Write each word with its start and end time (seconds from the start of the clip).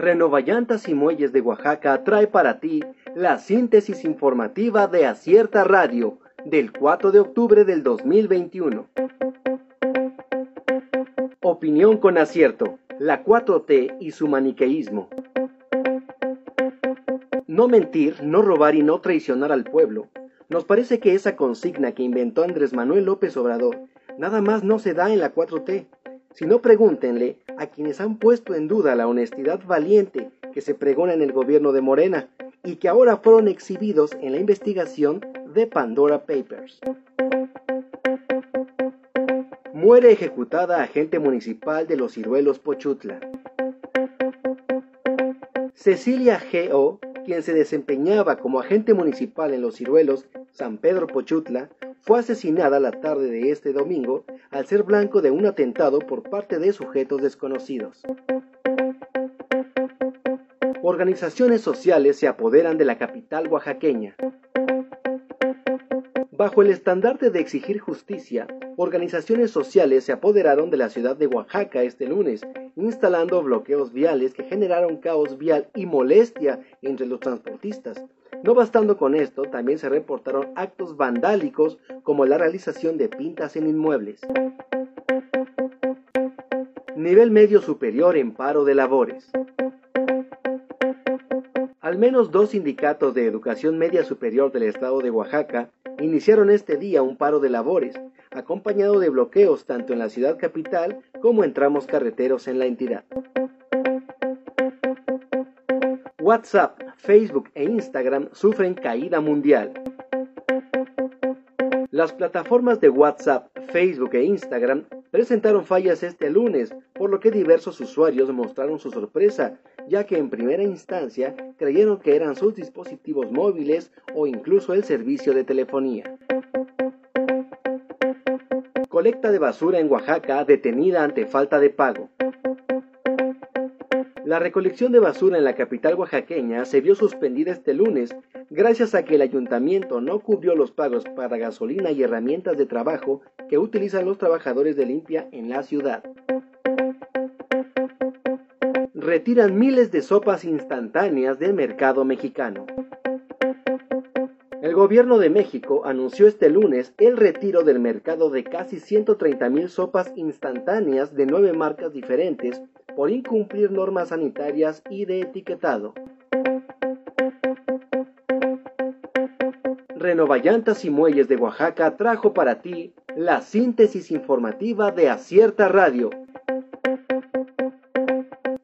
Renovallantas 0.00 0.88
y 0.88 0.94
Muelles 0.94 1.30
de 1.30 1.42
Oaxaca 1.42 2.02
trae 2.04 2.26
para 2.26 2.58
ti 2.58 2.82
la 3.14 3.36
síntesis 3.36 4.06
informativa 4.06 4.86
de 4.86 5.04
Acierta 5.04 5.62
Radio 5.62 6.18
del 6.46 6.72
4 6.72 7.12
de 7.12 7.20
octubre 7.20 7.66
del 7.66 7.82
2021. 7.82 8.86
Opinión 11.42 11.98
con 11.98 12.16
acierto, 12.16 12.78
la 12.98 13.22
4T 13.22 13.98
y 14.00 14.12
su 14.12 14.26
maniqueísmo. 14.26 15.10
No 17.46 17.68
mentir, 17.68 18.22
no 18.22 18.40
robar 18.40 18.74
y 18.76 18.82
no 18.82 19.02
traicionar 19.02 19.52
al 19.52 19.64
pueblo. 19.64 20.08
Nos 20.48 20.64
parece 20.64 20.98
que 20.98 21.14
esa 21.14 21.36
consigna 21.36 21.92
que 21.92 22.02
inventó 22.02 22.42
Andrés 22.42 22.72
Manuel 22.72 23.04
López 23.04 23.36
Obrador 23.36 23.78
nada 24.16 24.40
más 24.40 24.64
no 24.64 24.78
se 24.78 24.94
da 24.94 25.12
en 25.12 25.18
la 25.18 25.34
4T. 25.34 25.86
Si 26.34 26.46
no, 26.46 26.60
pregúntenle 26.62 27.36
a 27.58 27.66
quienes 27.66 28.00
han 28.00 28.16
puesto 28.16 28.54
en 28.54 28.68
duda 28.68 28.94
la 28.94 29.08
honestidad 29.08 29.60
valiente 29.64 30.30
que 30.52 30.60
se 30.60 30.74
pregona 30.74 31.12
en 31.12 31.22
el 31.22 31.32
gobierno 31.32 31.72
de 31.72 31.80
Morena 31.80 32.28
y 32.64 32.76
que 32.76 32.88
ahora 32.88 33.16
fueron 33.16 33.48
exhibidos 33.48 34.12
en 34.20 34.32
la 34.32 34.38
investigación 34.38 35.24
de 35.52 35.66
Pandora 35.66 36.24
Papers. 36.24 36.80
Muere 39.72 40.12
ejecutada 40.12 40.82
agente 40.82 41.18
municipal 41.18 41.86
de 41.86 41.96
los 41.96 42.12
Ciruelos 42.12 42.58
Pochutla. 42.58 43.18
Cecilia 45.74 46.38
G.O., 46.38 47.00
quien 47.30 47.44
se 47.44 47.54
desempeñaba 47.54 48.38
como 48.38 48.58
agente 48.58 48.92
municipal 48.92 49.54
en 49.54 49.62
los 49.62 49.76
Ciruelos 49.76 50.26
San 50.50 50.78
Pedro 50.78 51.06
Pochutla, 51.06 51.68
fue 52.00 52.18
asesinada 52.18 52.80
la 52.80 52.90
tarde 52.90 53.30
de 53.30 53.52
este 53.52 53.72
domingo 53.72 54.24
al 54.50 54.66
ser 54.66 54.82
blanco 54.82 55.22
de 55.22 55.30
un 55.30 55.46
atentado 55.46 56.00
por 56.00 56.28
parte 56.28 56.58
de 56.58 56.72
sujetos 56.72 57.22
desconocidos. 57.22 58.02
Organizaciones 60.82 61.60
sociales 61.60 62.16
se 62.18 62.26
apoderan 62.26 62.78
de 62.78 62.84
la 62.84 62.98
capital 62.98 63.46
oaxaqueña. 63.46 64.16
Bajo 66.32 66.62
el 66.62 66.70
estandarte 66.70 67.30
de 67.30 67.38
exigir 67.38 67.78
justicia, 67.78 68.48
organizaciones 68.82 69.50
sociales 69.50 70.04
se 70.04 70.12
apoderaron 70.12 70.70
de 70.70 70.78
la 70.78 70.88
ciudad 70.88 71.14
de 71.14 71.26
Oaxaca 71.26 71.82
este 71.82 72.06
lunes, 72.06 72.46
instalando 72.76 73.42
bloqueos 73.42 73.92
viales 73.92 74.32
que 74.32 74.44
generaron 74.44 74.96
caos 74.96 75.36
vial 75.36 75.68
y 75.74 75.84
molestia 75.84 76.60
entre 76.80 77.04
los 77.04 77.20
transportistas, 77.20 78.02
no 78.42 78.54
bastando 78.54 78.96
con 78.96 79.14
esto, 79.14 79.42
también 79.42 79.78
se 79.78 79.90
reportaron 79.90 80.48
actos 80.54 80.96
vandálicos 80.96 81.76
como 82.04 82.24
la 82.24 82.38
realización 82.38 82.96
de 82.96 83.10
pintas 83.10 83.54
en 83.54 83.66
inmuebles. 83.66 84.22
Nivel 86.96 87.30
medio 87.30 87.60
superior 87.60 88.16
en 88.16 88.32
paro 88.32 88.64
de 88.64 88.74
labores. 88.74 89.30
Al 91.82 91.98
menos 91.98 92.30
dos 92.30 92.50
sindicatos 92.50 93.12
de 93.12 93.26
educación 93.26 93.76
media 93.76 94.04
superior 94.04 94.50
del 94.52 94.62
estado 94.62 95.00
de 95.00 95.10
Oaxaca 95.10 95.68
iniciaron 96.00 96.48
este 96.48 96.78
día 96.78 97.02
un 97.02 97.18
paro 97.18 97.40
de 97.40 97.50
labores, 97.50 98.00
acompañado 98.30 99.00
de 99.00 99.08
bloqueos 99.10 99.64
tanto 99.64 99.92
en 99.92 99.98
la 99.98 100.08
ciudad 100.08 100.38
capital 100.38 101.00
como 101.20 101.44
en 101.44 101.52
tramos 101.52 101.86
carreteros 101.86 102.48
en 102.48 102.58
la 102.58 102.66
entidad. 102.66 103.04
WhatsApp, 106.20 106.80
Facebook 106.96 107.50
e 107.54 107.64
Instagram 107.64 108.28
sufren 108.32 108.74
caída 108.74 109.20
mundial. 109.20 109.72
Las 111.90 112.12
plataformas 112.12 112.80
de 112.80 112.88
WhatsApp, 112.88 113.48
Facebook 113.72 114.14
e 114.14 114.22
Instagram 114.22 114.84
presentaron 115.10 115.64
fallas 115.64 116.04
este 116.04 116.30
lunes, 116.30 116.72
por 116.94 117.10
lo 117.10 117.18
que 117.18 117.32
diversos 117.32 117.80
usuarios 117.80 118.32
mostraron 118.32 118.78
su 118.78 118.90
sorpresa, 118.92 119.58
ya 119.88 120.04
que 120.04 120.18
en 120.18 120.30
primera 120.30 120.62
instancia 120.62 121.34
creyeron 121.58 121.98
que 121.98 122.14
eran 122.14 122.36
sus 122.36 122.54
dispositivos 122.54 123.32
móviles 123.32 123.90
o 124.14 124.26
incluso 124.26 124.72
el 124.72 124.84
servicio 124.84 125.34
de 125.34 125.42
telefonía. 125.42 126.16
Colecta 129.00 129.32
de 129.32 129.38
basura 129.38 129.78
en 129.78 129.90
Oaxaca 129.90 130.44
detenida 130.44 131.02
ante 131.02 131.24
falta 131.24 131.58
de 131.58 131.70
pago. 131.70 132.10
La 134.26 134.38
recolección 134.38 134.92
de 134.92 134.98
basura 134.98 135.38
en 135.38 135.44
la 135.44 135.54
capital 135.54 135.94
oaxaqueña 135.94 136.66
se 136.66 136.82
vio 136.82 136.94
suspendida 136.94 137.50
este 137.50 137.72
lunes 137.72 138.14
gracias 138.50 138.94
a 138.94 139.02
que 139.02 139.14
el 139.14 139.22
ayuntamiento 139.22 140.02
no 140.02 140.18
cubrió 140.20 140.54
los 140.54 140.70
pagos 140.70 141.04
para 141.16 141.38
gasolina 141.38 141.92
y 141.92 142.02
herramientas 142.02 142.58
de 142.58 142.66
trabajo 142.66 143.22
que 143.48 143.56
utilizan 143.56 144.04
los 144.04 144.18
trabajadores 144.18 144.76
de 144.76 144.84
limpia 144.84 145.28
en 145.32 145.48
la 145.48 145.62
ciudad. 145.62 146.04
Retiran 148.92 149.58
miles 149.58 149.90
de 149.90 150.02
sopas 150.02 150.44
instantáneas 150.44 151.38
del 151.38 151.54
mercado 151.54 152.04
mexicano. 152.04 152.66
El 154.62 154.74
gobierno 154.74 155.18
de 155.18 155.30
México 155.30 155.86
anunció 155.86 156.26
este 156.26 156.50
lunes 156.50 156.92
el 156.98 157.16
retiro 157.16 157.62
del 157.62 157.80
mercado 157.80 158.28
de 158.28 158.44
casi 158.44 158.78
130 158.78 159.48
mil 159.48 159.70
sopas 159.70 160.12
instantáneas 160.16 161.14
de 161.14 161.24
nueve 161.24 161.54
marcas 161.54 161.94
diferentes 161.94 162.60
por 162.94 163.10
incumplir 163.10 163.70
normas 163.70 164.08
sanitarias 164.08 164.82
y 164.90 165.06
de 165.06 165.22
etiquetado. 165.22 165.94
Renovallantas 169.96 170.84
y 170.84 170.90
Muelles 170.90 171.28
de 171.28 171.36
Oaxaca 171.36 171.96
trajo 171.96 172.34
para 172.34 172.60
ti 172.60 172.92
la 173.16 173.40
síntesis 173.40 174.10
informativa 174.10 174.90
de 174.90 175.08
Acierta 175.08 175.68
Radio. 175.68 176.10